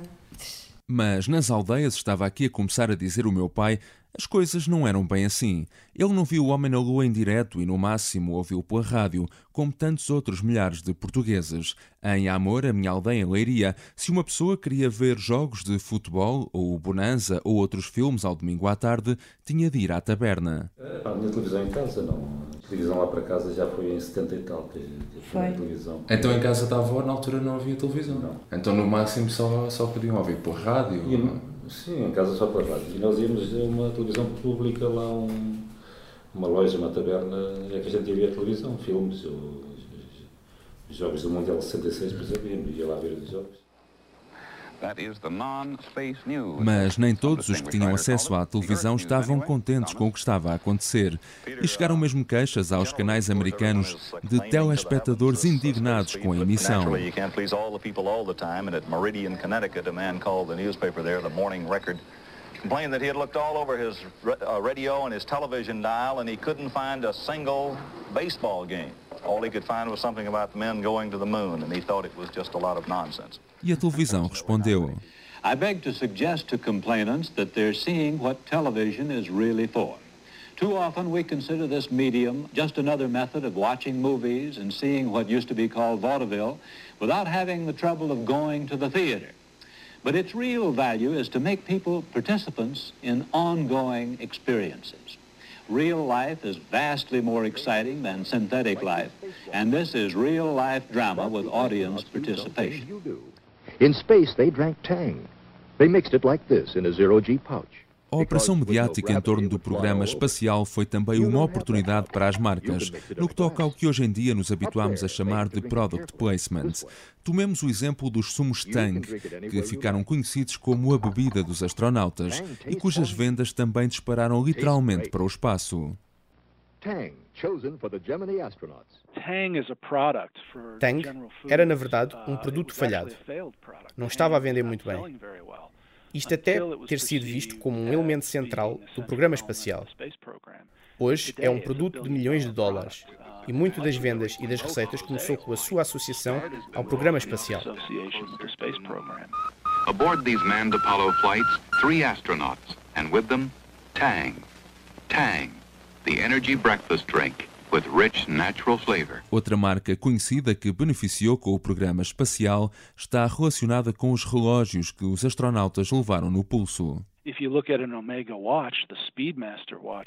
Mas 0.93 1.25
nas 1.25 1.50
aldeias 1.50 1.93
estava 1.93 2.25
aqui 2.25 2.48
a 2.48 2.50
começar 2.50 2.91
a 2.91 2.95
dizer 2.95 3.25
o 3.25 3.31
meu 3.31 3.48
pai 3.48 3.79
as 4.18 4.25
coisas 4.25 4.68
não 4.68 4.88
eram 4.88 5.06
bem 5.06 5.25
assim. 5.25 5.65
Ele 5.96 6.13
não 6.13 6.25
viu 6.25 6.46
o 6.46 6.48
Homem 6.48 6.70
na 6.70 6.80
Lua 6.80 7.06
em 7.06 7.12
direto 7.12 7.62
e, 7.62 7.65
no 7.65 7.77
máximo, 7.77 8.34
ouviu 8.34 8.62
pela 8.62 8.82
rádio, 8.82 9.25
como 9.51 9.72
tantos 9.72 10.10
outros 10.10 10.41
milhares 10.41 10.82
de 10.82 10.94
portugueses. 10.94 11.75
Em 12.03 12.27
Amor, 12.27 12.65
a 12.65 12.74
minha 12.74 12.91
aldeia 12.91 13.22
em 13.22 13.25
Leiria, 13.25 13.75
se 13.96 14.12
uma 14.12 14.24
pessoa 14.24 14.58
queria 14.58 14.89
ver 14.89 15.18
jogos 15.18 15.63
de 15.63 15.80
futebol, 15.80 16.50
ou 16.51 16.77
Bonanza, 16.77 17.39
ou 17.44 17.56
outros 17.56 17.86
filmes 17.86 18.25
ao 18.25 18.36
domingo 18.36 18.68
à 18.68 18.75
tarde, 18.75 19.18
tinha 19.46 19.70
de 19.70 19.80
ir 19.80 19.91
à 19.91 20.01
taberna. 20.01 20.72
É, 20.77 21.01
a 21.06 21.15
minha 21.15 21.30
televisão 21.30 21.65
em 21.65 21.70
casa, 21.70 22.01
não. 22.01 22.41
A 22.63 22.68
televisão 22.68 23.00
lá 23.00 23.08
para 23.08 23.22
casa 23.22 23.53
já 23.53 23.68
foi 23.68 23.94
em 23.94 24.00
70 24.00 24.36
e 24.36 24.39
tal, 24.44 24.63
que 24.70 24.80
foi 25.32 25.51
televisão. 25.51 26.03
Então 26.10 26.32
em 26.32 26.39
casa 26.39 26.68
da 26.68 26.77
avó, 26.77 27.01
na 27.01 27.13
altura, 27.13 27.39
não 27.39 27.56
havia 27.56 27.75
televisão? 27.75 28.20
Não. 28.20 28.39
Então 28.51 28.75
no 28.75 28.88
máximo 28.88 29.30
só, 29.30 29.70
só 29.70 29.88
podiam 29.88 30.18
ouvir 30.18 30.38
por 30.38 30.56
rádio? 30.56 31.03
E, 31.08 31.50
Sim, 31.72 32.06
em 32.06 32.12
casa 32.12 32.36
só 32.36 32.48
para 32.48 32.66
rádio. 32.66 32.96
E 32.96 33.00
nós 33.00 33.18
íamos 33.18 33.54
a 33.56 33.63
uma 33.63 33.90
televisão 33.92 34.25
pública 34.42 34.88
lá, 34.90 35.08
um, 35.08 35.58
uma 36.36 36.48
loja, 36.48 36.78
uma 36.78 36.90
taberna, 36.90 37.38
é 37.74 37.80
que 37.80 37.88
a 37.88 37.92
gente 37.92 38.10
ia 38.10 38.16
ver 38.16 38.34
televisão, 38.34 38.78
filmes, 38.78 39.24
ou, 39.25 39.62
jogos 40.90 41.24
do 41.24 41.30
Mundial 41.30 41.62
66, 41.62 42.12
por 42.12 42.22
exemplo, 42.22 42.72
ia 42.72 42.86
lá 42.86 42.96
ver 42.96 43.13
os 43.13 43.30
jogos. 43.30 43.61
Mas 46.60 46.98
nem 46.98 47.16
todos 47.16 47.50
os 47.50 47.62
que 47.62 47.70
tinham 47.70 47.94
acesso 47.94 48.34
à 48.34 48.46
televisão 48.46 48.96
estavam 48.96 49.40
contentes 49.40 49.94
com 49.94 50.08
o 50.08 50.12
que 50.12 50.20
estava 50.20 50.52
a 50.52 50.56
acontecer. 50.56 51.20
E 51.62 51.68
chegaram 51.68 51.96
mesmo 51.96 52.26
queixas 52.26 52.72
aos 52.72 52.92
canais 52.92 53.30
americanos 53.30 54.14
de 54.24 54.40
telespectadores 54.50 55.46
indignados 55.46 56.16
com 56.16 56.32
a 56.34 56.38
emissão. 56.38 56.86
complained 62.62 62.94
that 62.94 63.02
he 63.02 63.08
had 63.08 63.16
looked 63.16 63.36
all 63.36 63.58
over 63.58 63.76
his 63.76 64.00
uh, 64.24 64.62
radio 64.62 65.06
and 65.06 65.14
his 65.14 65.26
television 65.26 65.82
dial 65.82 66.20
and 66.20 66.30
he 66.30 66.38
couldn't 66.38 66.70
find 66.70 67.04
a 67.06 67.12
single 67.12 67.76
baseball 68.14 68.66
game. 68.66 68.94
All 69.24 69.42
he 69.42 69.50
could 69.50 69.63
find 69.63 69.90
was 69.90 70.00
something 70.00 70.28
about 70.28 70.56
men 70.56 70.82
going 70.82 71.12
to 71.12 71.18
the 71.18 71.25
moon, 71.25 71.63
and 71.63 71.72
he 71.72 71.82
thought 71.82 72.06
it 72.06 72.16
was 72.18 72.30
just 72.30 72.54
a 72.54 72.58
lot 72.58 72.78
of 72.78 72.88
nonsense. 72.88 73.40
E 73.63 73.72
a 73.72 73.78
televisão 73.78 74.28
respondeu. 74.30 74.98
I 75.44 75.56
beg 75.56 75.82
to 75.84 75.94
suggest 75.94 76.48
to 76.50 76.58
complainants 76.58 77.30
that 77.36 77.54
they're 77.54 77.74
seeing 77.74 78.20
what 78.20 78.46
television 78.46 79.10
is 79.10 79.30
really 79.30 79.68
for. 79.68 79.98
Too 80.56 80.78
often 80.78 81.10
we 81.10 81.24
consider 81.24 81.66
this 81.66 81.90
medium 81.90 82.48
just 82.54 82.78
another 82.78 83.08
method 83.08 83.44
of 83.46 83.56
watching 83.56 84.00
movies 84.00 84.58
and 84.58 84.72
seeing 84.72 85.12
what 85.12 85.28
used 85.28 85.48
to 85.48 85.56
be 85.56 85.68
called 85.68 86.01
vaudeville 86.01 86.60
without 87.00 87.28
having 87.28 87.66
the 87.66 87.74
trouble 87.74 88.12
of 88.12 88.25
going 88.25 88.68
to 88.68 88.78
the 88.78 88.90
theater. 88.90 89.30
But 90.04 90.16
its 90.16 90.36
real 90.36 90.72
value 90.72 91.13
is 91.13 91.30
to 91.30 91.40
make 91.40 91.66
people 91.66 92.04
participants 92.13 92.92
in 93.01 93.25
ongoing 93.34 94.18
experiences. 94.20 95.18
Real 95.72 96.06
life 96.06 96.44
is 96.44 96.58
vastly 96.58 97.22
more 97.22 97.46
exciting 97.46 98.04
than 98.04 98.25
synthetic 98.25 98.84
life, 98.84 99.12
and 99.54 99.72
this 99.72 99.96
is 99.96 100.13
real 100.13 100.51
life 100.54 100.84
drama 100.92 101.30
with 101.30 101.48
audience 101.48 102.04
participation. 102.04 103.01
In 103.80 103.94
space, 103.94 104.36
they 104.36 104.50
drank 104.50 104.75
Tang. 104.84 105.25
They 105.78 105.88
mixed 105.88 106.13
it 106.13 106.25
like 106.25 106.46
this 106.50 106.75
in 106.75 106.86
a 106.86 106.92
zero-G 106.92 107.38
pouch. 107.38 107.86
A 108.13 108.18
operação 108.18 108.58
mediática 108.58 109.13
em 109.13 109.22
torno 109.22 109.48
do 109.48 109.58
programa 109.58 110.03
espacial 110.03 110.65
foi 110.65 110.86
também 110.86 111.25
uma 111.25 111.41
oportunidade 111.44 112.08
para 112.12 112.27
as 112.27 112.38
marcas, 112.38 112.91
no 113.15 113.25
que 113.25 113.34
toca 113.34 113.63
ao 113.63 113.72
que 113.72 113.88
hoje 113.88 114.03
em 114.03 114.12
dia 114.12 114.36
nos 114.36 114.51
habituamos 114.51 115.01
a 115.01 115.08
chamar 115.08 115.48
de 115.48 115.62
product 115.62 116.12
placement. 116.18 116.74
Tomemos 117.24 117.63
o 117.63 117.70
exemplo 117.70 118.10
dos 118.10 118.34
sumos 118.34 118.65
Tang, 118.65 119.00
que 119.00 119.63
ficaram 119.63 120.03
conhecidos 120.03 120.58
como 120.58 120.94
a 120.94 120.98
bebida 120.98 121.41
dos 121.41 121.63
astronautas 121.63 122.44
e 122.68 122.75
cujas 122.75 123.10
vendas 123.10 123.53
também 123.53 123.88
dispararam 123.88 124.44
literalmente 124.44 125.10
para 125.10 125.24
o 125.24 125.27
espaço. 125.27 125.98
Tang 130.80 131.03
era, 131.48 131.65
na 131.65 131.75
verdade, 131.75 132.13
um 132.27 132.36
produto 132.36 132.74
falhado. 132.74 133.15
Não 133.96 134.08
estava 134.08 134.36
a 134.36 134.39
vender 134.39 134.63
muito 134.63 134.84
bem. 134.84 135.18
Isto 136.13 136.34
até 136.34 136.60
ter 136.88 137.00
sido 137.00 137.25
visto 137.25 137.58
como 137.58 137.80
um 137.80 137.91
elemento 137.91 138.25
central 138.25 138.80
do 138.96 139.03
programa 139.03 139.36
espacial. 139.36 139.88
Hoje 141.00 141.34
é 141.38 141.50
um 141.50 141.60
produto 141.60 142.01
de 142.01 142.10
milhões 142.10 142.44
de 142.44 142.51
dólares 142.51 143.06
e 143.48 143.53
muito 143.53 143.82
das 143.82 143.96
vendas 143.96 144.38
e 144.39 144.48
das 144.48 144.62
receitas 144.62 145.01
começou 145.01 145.38
com 145.38 145.51
a 145.51 145.58
sua 145.58 145.82
associação 145.82 146.41
ao 146.74 146.84
programa 146.84 147.18
espacial. 147.18 147.62
Aboard 149.88 150.24
these 150.24 150.44
manned 150.46 150.75
Apollo 150.75 151.12
flights, 151.22 151.60
three 151.80 152.03
astronauts, 152.03 152.77
and 152.96 153.10
with 153.12 153.27
them, 153.27 153.50
Tang. 153.96 154.36
Tang, 155.10 155.51
the 156.06 156.20
energy 156.20 156.56
breakfast 156.56 157.08
drink. 157.08 157.50
Outra 159.32 159.56
marca 159.56 159.96
conhecida 159.96 160.54
que 160.54 160.72
beneficiou 160.72 161.38
com 161.38 161.51
o 161.51 161.60
programa 161.60 162.01
espacial 162.01 162.72
está 162.98 163.25
relacionada 163.25 163.94
com 163.94 164.12
os 164.12 164.25
relógios 164.25 164.92
que 164.92 165.06
os 165.06 165.24
astronautas 165.24 165.90
levaram 165.90 166.30
no 166.30 166.44
pulso. 166.44 167.04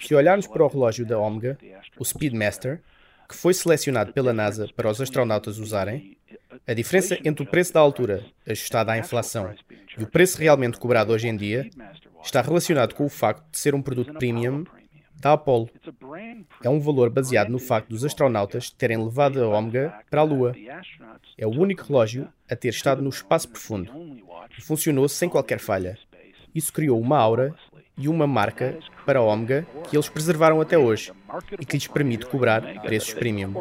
Se 0.00 0.14
olharmos 0.14 0.46
para 0.46 0.64
o 0.64 0.68
relógio 0.68 1.06
da 1.06 1.18
Omega, 1.18 1.56
o 1.98 2.04
Speedmaster, 2.04 2.82
que 3.28 3.34
foi 3.34 3.54
selecionado 3.54 4.12
pela 4.12 4.32
NASA 4.32 4.68
para 4.76 4.90
os 4.90 5.00
astronautas 5.00 5.58
usarem, 5.58 6.18
a 6.66 6.74
diferença 6.74 7.18
entre 7.24 7.44
o 7.44 7.46
preço 7.46 7.72
da 7.72 7.80
altura, 7.80 8.24
ajustado 8.46 8.90
à 8.90 8.98
inflação, 8.98 9.54
e 9.98 10.02
o 10.02 10.06
preço 10.06 10.38
realmente 10.38 10.78
cobrado 10.78 11.12
hoje 11.12 11.28
em 11.28 11.36
dia, 11.36 11.70
está 12.22 12.42
relacionado 12.42 12.94
com 12.94 13.06
o 13.06 13.08
facto 13.08 13.50
de 13.50 13.58
ser 13.58 13.74
um 13.74 13.82
produto 13.82 14.12
premium 14.14 14.64
da 15.16 15.32
Apollo. 15.32 15.68
É 16.62 16.68
um 16.68 16.80
valor 16.80 17.10
baseado 17.10 17.50
no 17.50 17.58
facto 17.58 17.88
dos 17.88 18.04
astronautas 18.04 18.70
terem 18.70 19.02
levado 19.02 19.42
a 19.42 19.48
Omega 19.48 19.94
para 20.10 20.20
a 20.20 20.24
Lua. 20.24 20.54
É 21.36 21.46
o 21.46 21.50
único 21.50 21.84
relógio 21.84 22.28
a 22.50 22.54
ter 22.54 22.68
estado 22.68 23.02
no 23.02 23.10
espaço 23.10 23.48
profundo 23.48 23.90
e 24.56 24.62
funcionou 24.62 25.08
sem 25.08 25.28
qualquer 25.28 25.58
falha. 25.58 25.98
Isso 26.54 26.72
criou 26.72 27.00
uma 27.00 27.18
aura 27.18 27.54
e 27.96 28.08
uma 28.08 28.26
marca 28.26 28.78
para 29.06 29.18
a 29.18 29.22
Omega 29.22 29.66
que 29.88 29.96
eles 29.96 30.08
preservaram 30.08 30.60
até 30.60 30.76
hoje 30.76 31.12
e 31.58 31.64
que 31.64 31.76
lhes 31.76 31.86
permite 31.86 32.26
cobrar 32.26 32.62
preços 32.82 33.14
premium. 33.14 33.52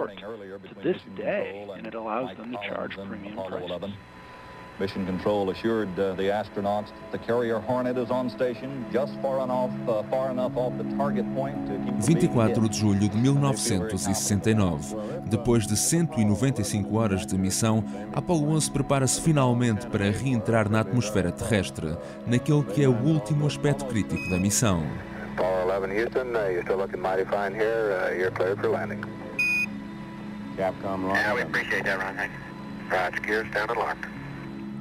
Mission 4.79 5.05
Control 5.05 5.49
assured 5.51 5.89
uh, 5.99 6.13
the 6.15 6.23
astronauts 6.23 6.87
that 6.87 7.11
the 7.11 7.17
carrier 7.19 7.59
Hornet 7.59 7.97
is 7.97 8.09
on 8.09 8.29
station 8.29 8.85
just 8.91 9.13
far 9.21 9.43
enough, 9.43 9.71
uh, 9.87 10.03
far 10.09 10.31
enough 10.31 10.57
off 10.57 10.73
the 10.77 10.83
target 10.95 11.25
point 11.35 11.67
to 11.67 11.77
keep 11.85 12.03
24 12.03 12.67
de 12.67 12.77
julho 12.77 13.07
de 13.07 13.17
1969. 13.17 14.95
Depois 15.29 15.67
de 15.67 15.77
195 15.77 16.95
horas 16.95 17.25
de 17.25 17.37
missão, 17.37 17.83
Apollo 18.13 18.49
11 18.49 18.71
prepara-se 18.71 19.21
finalmente 19.21 19.87
para 19.87 20.09
reentrar 20.09 20.69
na 20.69 20.79
atmosfera 20.79 21.31
terrestre, 21.31 21.95
naquele 22.25 22.63
que 22.63 22.83
é 22.83 22.87
o 22.87 22.97
último 23.03 23.45
aspecto 23.45 23.85
crítico 23.85 24.29
da 24.29 24.37
missão. 24.37 24.83
Apollo 25.35 25.71
11 25.85 25.99
Houston, 25.99 26.35
uh, 26.35 26.49
you're 26.49 26.63
still 26.63 26.77
looking 26.77 26.99
mighty 26.99 27.25
fine 27.25 27.53
here. 27.53 27.91
Uh, 27.91 28.13
you're 28.15 28.31
cleared 28.31 28.59
for 28.59 28.69
landing. 28.69 29.03
Capcom, 30.57 31.03
Ron. 31.05 31.15
Yeah, 31.15 31.33
we 31.33 31.41
appreciate 31.41 31.83
that, 31.85 31.99
Ron. 31.99 32.15
Thanks. 32.15 32.35
Roger, 32.91 33.19
gears 33.21 33.51
down 33.51 33.69
and 33.69 33.79
locked. 33.79 34.05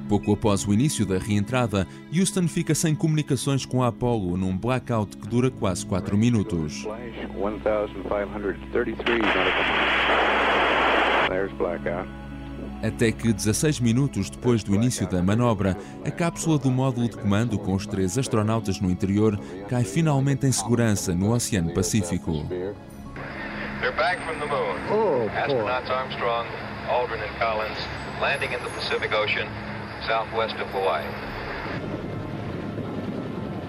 Pouco 0.07 0.33
após 0.33 0.67
o 0.67 0.73
início 0.73 1.05
da 1.05 1.17
reentrada, 1.17 1.87
Houston 2.15 2.47
fica 2.47 2.75
sem 2.75 2.93
comunicações 2.93 3.65
com 3.65 3.81
a 3.81 3.87
Apollo 3.87 4.37
num 4.37 4.57
blackout 4.57 5.17
que 5.17 5.27
dura 5.27 5.49
quase 5.49 5.85
4 5.85 6.17
minutos. 6.17 6.85
Até 12.83 13.13
que, 13.13 13.31
16 13.31 13.79
minutos 13.79 14.29
depois 14.29 14.61
do 14.61 14.75
início 14.75 15.07
da 15.07 15.23
manobra, 15.23 15.77
a 16.05 16.11
cápsula 16.11 16.57
do 16.57 16.69
módulo 16.69 17.07
de 17.07 17.15
comando 17.15 17.57
com 17.57 17.73
os 17.73 17.87
três 17.87 18.17
astronautas 18.17 18.81
no 18.81 18.91
interior 18.91 19.39
cai 19.69 19.85
finalmente 19.85 20.45
em 20.45 20.51
segurança 20.51 21.15
no 21.15 21.33
Oceano 21.33 21.73
Pacífico. 21.73 22.45
Oh, 24.91 25.29
Southwest 30.07 30.55
of 30.55 30.69
Hawaii. 30.71 31.05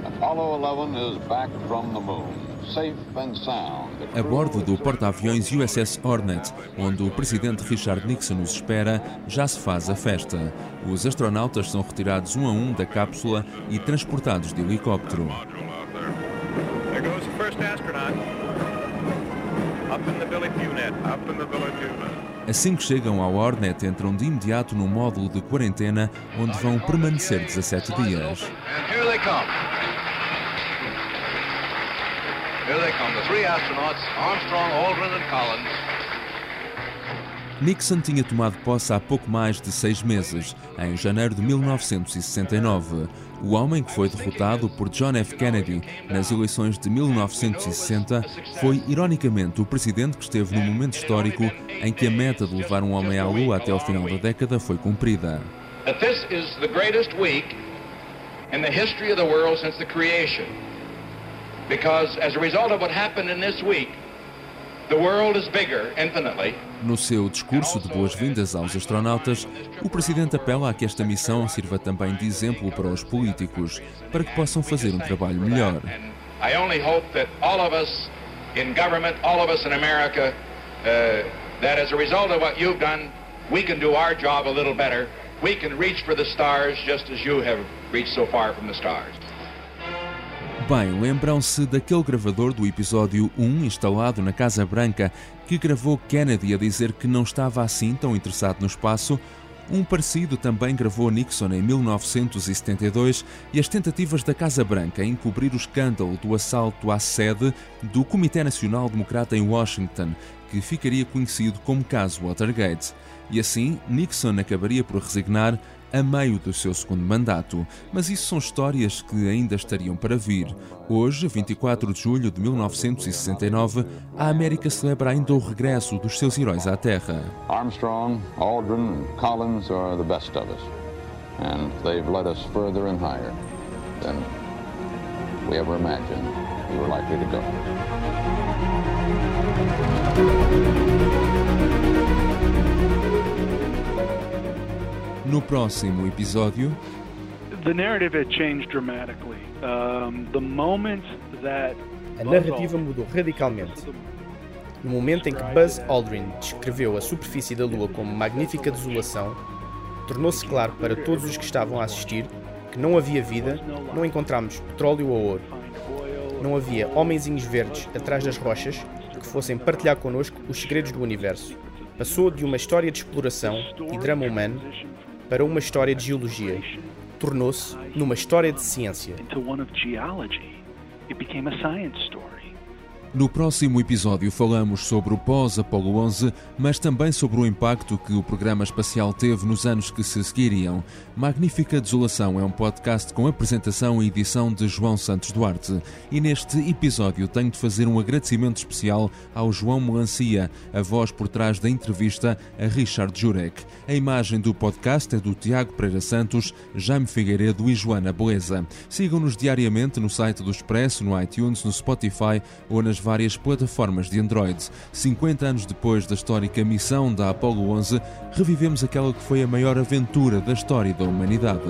Apollo 0.04 0.56
11 0.56 0.96
is 0.96 1.18
back 1.28 1.48
from 1.68 1.94
the 1.94 2.00
moon, 2.00 2.34
safe 2.74 2.96
and 3.16 3.36
sound. 3.38 3.94
A 4.18 4.22
bordo 4.22 4.60
do 4.60 4.76
porta-aviões 4.76 5.52
USS 5.52 6.00
Hornet, 6.02 6.52
onde 6.76 7.04
o 7.04 7.10
presidente 7.12 7.62
Richard 7.62 8.04
Nixon 8.04 8.42
os 8.42 8.54
espera, 8.54 9.00
já 9.28 9.46
se 9.46 9.60
faz 9.60 9.88
a 9.88 9.94
festa. 9.94 10.52
Os 10.84 11.06
astronautas 11.06 11.70
são 11.70 11.82
retirados 11.82 12.34
um 12.34 12.48
a 12.48 12.50
um 12.50 12.72
da 12.72 12.84
cápsula 12.84 13.46
e 13.70 13.78
transportados 13.78 14.52
de 14.52 14.60
helicóptero. 14.60 15.28
There 16.90 17.00
goes 17.00 17.24
the 17.24 17.36
first 17.38 17.60
astronaut. 17.60 18.18
Up 19.88 20.02
in 20.08 20.18
the 20.18 20.26
Billy 20.26 20.50
Punet, 20.50 20.94
up 21.04 21.30
in 21.30 21.38
the 21.38 21.46
Billy 21.46 21.70
Punet. 21.78 22.23
Assim 22.48 22.76
que 22.76 22.82
chegam 22.82 23.22
ao 23.22 23.34
Hornet, 23.34 23.86
entram 23.86 24.14
de 24.14 24.26
imediato 24.26 24.74
no 24.74 24.86
módulo 24.86 25.28
de 25.30 25.40
quarentena, 25.40 26.10
onde 26.38 26.58
vão 26.58 26.78
permanecer 26.78 27.40
17 27.40 27.92
dias. 28.02 28.42
Here 32.66 32.80
they 32.80 32.92
come, 32.92 33.14
the 33.14 33.20
three 33.28 33.44
astronauts, 33.44 34.00
Armstrong, 34.16 34.72
Aldrin 34.72 35.12
and 35.12 35.28
Collins. 35.28 35.93
Nixon 37.64 37.98
tinha 38.02 38.22
tomado 38.22 38.58
posse 38.62 38.92
há 38.92 39.00
pouco 39.00 39.30
mais 39.30 39.58
de 39.58 39.72
seis 39.72 40.02
meses, 40.02 40.54
em 40.78 40.98
janeiro 40.98 41.34
de 41.34 41.40
1969. 41.40 43.08
O 43.42 43.54
homem 43.54 43.82
que 43.82 43.90
foi 43.90 44.06
derrotado 44.06 44.68
por 44.68 44.90
John 44.90 45.16
F. 45.16 45.34
Kennedy 45.34 45.80
nas 46.10 46.30
eleições 46.30 46.78
de 46.78 46.90
1960 46.90 48.22
foi, 48.60 48.82
ironicamente, 48.86 49.62
o 49.62 49.64
presidente 49.64 50.18
que 50.18 50.24
esteve 50.24 50.54
no 50.54 50.60
momento 50.60 50.98
histórico 50.98 51.42
em 51.80 51.90
que 51.90 52.06
a 52.06 52.10
meta 52.10 52.46
de 52.46 52.54
levar 52.54 52.82
um 52.82 52.92
homem 52.92 53.18
à 53.18 53.24
Lua 53.24 53.56
até 53.56 53.72
ao 53.72 53.80
final 53.80 54.06
da 54.10 54.16
década 54.18 54.60
foi 54.60 54.76
cumprida. 54.76 55.40
Because 61.66 62.14
as 62.18 62.36
a 62.36 62.38
result 62.38 62.72
of 62.72 62.82
what 62.82 62.90
happened 62.90 63.30
in 63.30 63.40
this 63.40 63.62
week, 63.62 63.88
the 64.90 64.96
world 64.96 65.34
is 65.34 65.48
bigger 65.48 65.94
infinitely. 65.96 66.54
No 66.84 66.98
seu 66.98 67.30
discurso 67.30 67.80
de 67.80 67.88
boas-vindas 67.88 68.54
aos 68.54 68.76
astronautas, 68.76 69.48
o 69.82 69.88
presidente 69.88 70.36
apela 70.36 70.68
a 70.68 70.74
que 70.74 70.84
esta 70.84 71.02
missão 71.02 71.48
sirva 71.48 71.78
também 71.78 72.14
de 72.14 72.26
exemplo 72.26 72.70
para 72.70 72.86
os 72.86 73.02
políticos, 73.02 73.80
para 74.12 74.22
que 74.22 74.34
possam 74.34 74.62
fazer 74.62 74.92
um 74.92 74.98
trabalho 74.98 75.40
melhor. 75.40 75.76
Uh. 75.76 76.14
We 85.42 85.56
can 85.56 85.76
reach 85.76 86.02
for 86.06 86.14
the 86.14 86.24
stars 86.24 86.78
just 86.86 87.10
as 87.10 87.22
you 87.24 87.40
have 87.40 87.58
reached 87.92 88.14
so 88.14 88.24
far 88.26 88.54
from 88.54 88.66
the 88.66 88.74
stars. 88.74 89.14
Bem, 90.66 90.98
lembram-se 90.98 91.66
daquele 91.66 92.02
gravador 92.02 92.54
do 92.54 92.66
episódio 92.66 93.30
1 93.36 93.66
instalado 93.66 94.22
na 94.22 94.32
Casa 94.32 94.64
Branca 94.64 95.12
que 95.46 95.58
gravou 95.58 95.98
Kennedy 96.08 96.54
a 96.54 96.56
dizer 96.56 96.94
que 96.94 97.06
não 97.06 97.22
estava 97.22 97.62
assim 97.62 97.94
tão 97.94 98.16
interessado 98.16 98.62
no 98.62 98.66
espaço? 98.66 99.20
Um 99.70 99.84
parecido 99.84 100.38
também 100.38 100.74
gravou 100.74 101.10
Nixon 101.10 101.52
em 101.52 101.60
1972 101.60 103.26
e 103.52 103.60
as 103.60 103.68
tentativas 103.68 104.22
da 104.22 104.32
Casa 104.32 104.64
Branca 104.64 105.04
em 105.04 105.14
cobrir 105.14 105.52
o 105.52 105.56
escândalo 105.56 106.16
do 106.16 106.34
assalto 106.34 106.90
à 106.90 106.98
sede 106.98 107.52
do 107.82 108.02
Comitê 108.02 108.42
Nacional 108.42 108.88
Democrata 108.88 109.36
em 109.36 109.46
Washington, 109.46 110.14
que 110.50 110.62
ficaria 110.62 111.04
conhecido 111.04 111.60
como 111.60 111.84
caso 111.84 112.22
Watergate. 112.26 112.94
E 113.30 113.38
assim, 113.38 113.78
Nixon 113.86 114.38
acabaria 114.38 114.82
por 114.82 115.02
resignar 115.02 115.58
a 115.94 116.02
meio 116.02 116.40
do 116.40 116.52
seu 116.52 116.74
segundo 116.74 117.04
mandato, 117.04 117.64
mas 117.92 118.10
isso 118.10 118.26
são 118.26 118.38
histórias 118.38 119.00
que 119.00 119.28
ainda 119.28 119.54
estariam 119.54 119.94
para 119.94 120.16
vir. 120.16 120.52
Hoje, 120.88 121.28
24 121.28 121.92
de 121.92 122.00
julho 122.00 122.32
de 122.32 122.40
1969, 122.40 123.86
a 124.18 124.28
América 124.28 124.68
celebra 124.68 125.10
ainda 125.10 125.32
o 125.32 125.38
regresso 125.38 125.96
dos 125.98 126.18
seus 126.18 126.36
heróis 126.36 126.66
à 126.66 126.76
Terra. 126.76 127.22
Armstrong, 127.48 128.20
Aldrin, 128.38 129.04
Collins 129.16 129.70
are 129.70 129.96
the 129.96 130.02
best 130.02 130.36
of 130.36 130.50
us. 130.50 130.60
And 131.38 131.70
they've 131.84 132.08
led 132.08 132.26
us 132.26 132.42
further 132.52 132.88
and 132.88 132.98
higher 132.98 133.32
than 134.02 134.16
we 135.48 135.56
ever 135.58 135.76
imagined 135.76 136.26
we 136.70 136.78
were 136.78 136.88
likely 136.88 137.18
to 137.18 137.26
go. 140.76 140.83
No 145.34 145.42
próximo 145.42 146.06
episódio. 146.06 146.70
The 147.64 147.74
narrative 147.74 148.16
had 148.16 148.30
changed 148.30 148.70
dramatically. 148.70 149.40
Um, 149.64 150.26
the 150.30 150.40
moment 150.40 151.02
that 151.42 151.74
A 152.20 152.22
narrativa 152.22 152.78
mudou 152.78 153.04
radicalmente. 153.12 153.82
No 154.84 154.92
momento 154.92 155.28
em 155.28 155.32
que 155.32 155.42
Buzz 155.52 155.80
Aldrin 155.88 156.26
descreveu 156.38 156.96
a 156.96 157.00
superfície 157.00 157.56
da 157.56 157.66
Lua 157.66 157.88
como 157.88 158.14
magnífica 158.14 158.70
desolação, 158.70 159.34
tornou-se 160.06 160.46
claro 160.46 160.72
para 160.78 160.94
todos 160.94 161.24
os 161.24 161.36
que 161.36 161.44
estavam 161.44 161.80
a 161.80 161.84
assistir 161.84 162.26
que 162.70 162.78
não 162.78 162.96
havia 162.96 163.20
vida, 163.20 163.60
não 163.92 164.04
encontramos 164.04 164.60
petróleo 164.60 165.08
ou 165.08 165.20
ouro. 165.20 165.42
Não 166.40 166.54
havia 166.54 166.86
homenzinhos 166.94 167.44
verdes 167.44 167.88
atrás 167.92 168.22
das 168.22 168.36
rochas 168.36 168.86
que 169.18 169.26
fossem 169.26 169.58
partilhar 169.58 169.96
connosco 169.96 170.40
os 170.48 170.60
segredos 170.60 170.92
do 170.92 171.02
universo. 171.02 171.58
Passou 171.98 172.30
de 172.30 172.44
uma 172.44 172.54
história 172.54 172.88
de 172.88 172.98
exploração 172.98 173.56
e 173.92 173.98
drama 173.98 174.26
humano 174.26 174.62
para 175.28 175.44
uma 175.44 175.58
história 175.58 175.94
de 175.94 176.04
geologia. 176.04 176.60
Tornou-se 177.18 177.76
numa 177.94 178.14
história 178.14 178.52
de 178.52 178.60
ciência. 178.60 179.14
It 181.10 181.18
became 181.18 181.48
a 181.48 181.58
science 181.58 181.98
story. 182.06 182.33
No 183.14 183.28
próximo 183.28 183.78
episódio 183.78 184.28
falamos 184.28 184.86
sobre 184.86 185.14
o 185.14 185.16
pós-Apollo 185.16 185.98
11, 185.98 186.32
mas 186.58 186.80
também 186.80 187.12
sobre 187.12 187.38
o 187.38 187.46
impacto 187.46 187.96
que 187.96 188.12
o 188.12 188.24
programa 188.24 188.64
espacial 188.64 189.12
teve 189.12 189.46
nos 189.46 189.64
anos 189.64 189.88
que 189.88 190.02
se 190.02 190.24
seguiriam. 190.24 190.82
Magnífica 191.14 191.80
Desolação 191.80 192.40
é 192.40 192.44
um 192.44 192.50
podcast 192.50 193.14
com 193.14 193.28
apresentação 193.28 194.02
e 194.02 194.08
edição 194.08 194.52
de 194.52 194.66
João 194.66 194.96
Santos 194.96 195.30
Duarte. 195.30 195.80
E 196.10 196.20
neste 196.20 196.58
episódio 196.68 197.28
tenho 197.28 197.52
de 197.52 197.58
fazer 197.58 197.86
um 197.86 198.00
agradecimento 198.00 198.56
especial 198.56 199.08
ao 199.32 199.52
João 199.52 199.80
Melancia, 199.80 200.50
a 200.72 200.82
voz 200.82 201.12
por 201.12 201.28
trás 201.28 201.60
da 201.60 201.70
entrevista 201.70 202.36
a 202.58 202.66
Richard 202.66 203.16
Jurek. 203.16 203.62
A 203.86 203.94
imagem 203.94 204.40
do 204.40 204.52
podcast 204.52 205.14
é 205.14 205.20
do 205.20 205.34
Tiago 205.34 205.72
Pereira 205.74 206.00
Santos, 206.00 206.52
Jaime 206.74 207.06
Figueiredo 207.06 207.70
e 207.70 207.76
Joana 207.76 208.12
Beleza. 208.12 208.66
Sigam-nos 208.88 209.36
diariamente 209.36 210.00
no 210.00 210.10
site 210.10 210.42
do 210.42 210.50
Expresso, 210.50 211.04
no 211.04 211.22
iTunes, 211.22 211.62
no 211.62 211.72
Spotify 211.72 212.42
ou 212.68 212.82
nas 212.82 213.03
várias 213.04 213.36
plataformas 213.36 214.08
de 214.08 214.18
Android. 214.18 214.70
50 214.92 215.46
anos 215.46 215.66
depois 215.66 216.06
da 216.06 216.14
histórica 216.14 216.64
missão 216.64 217.14
da 217.14 217.28
Apollo 217.28 217.70
11, 217.70 218.00
revivemos 218.32 218.82
aquela 218.82 219.12
que 219.12 219.22
foi 219.22 219.42
a 219.42 219.46
maior 219.46 219.78
aventura 219.78 220.40
da 220.40 220.54
história 220.54 220.94
da 220.94 221.04
humanidade. 221.04 221.60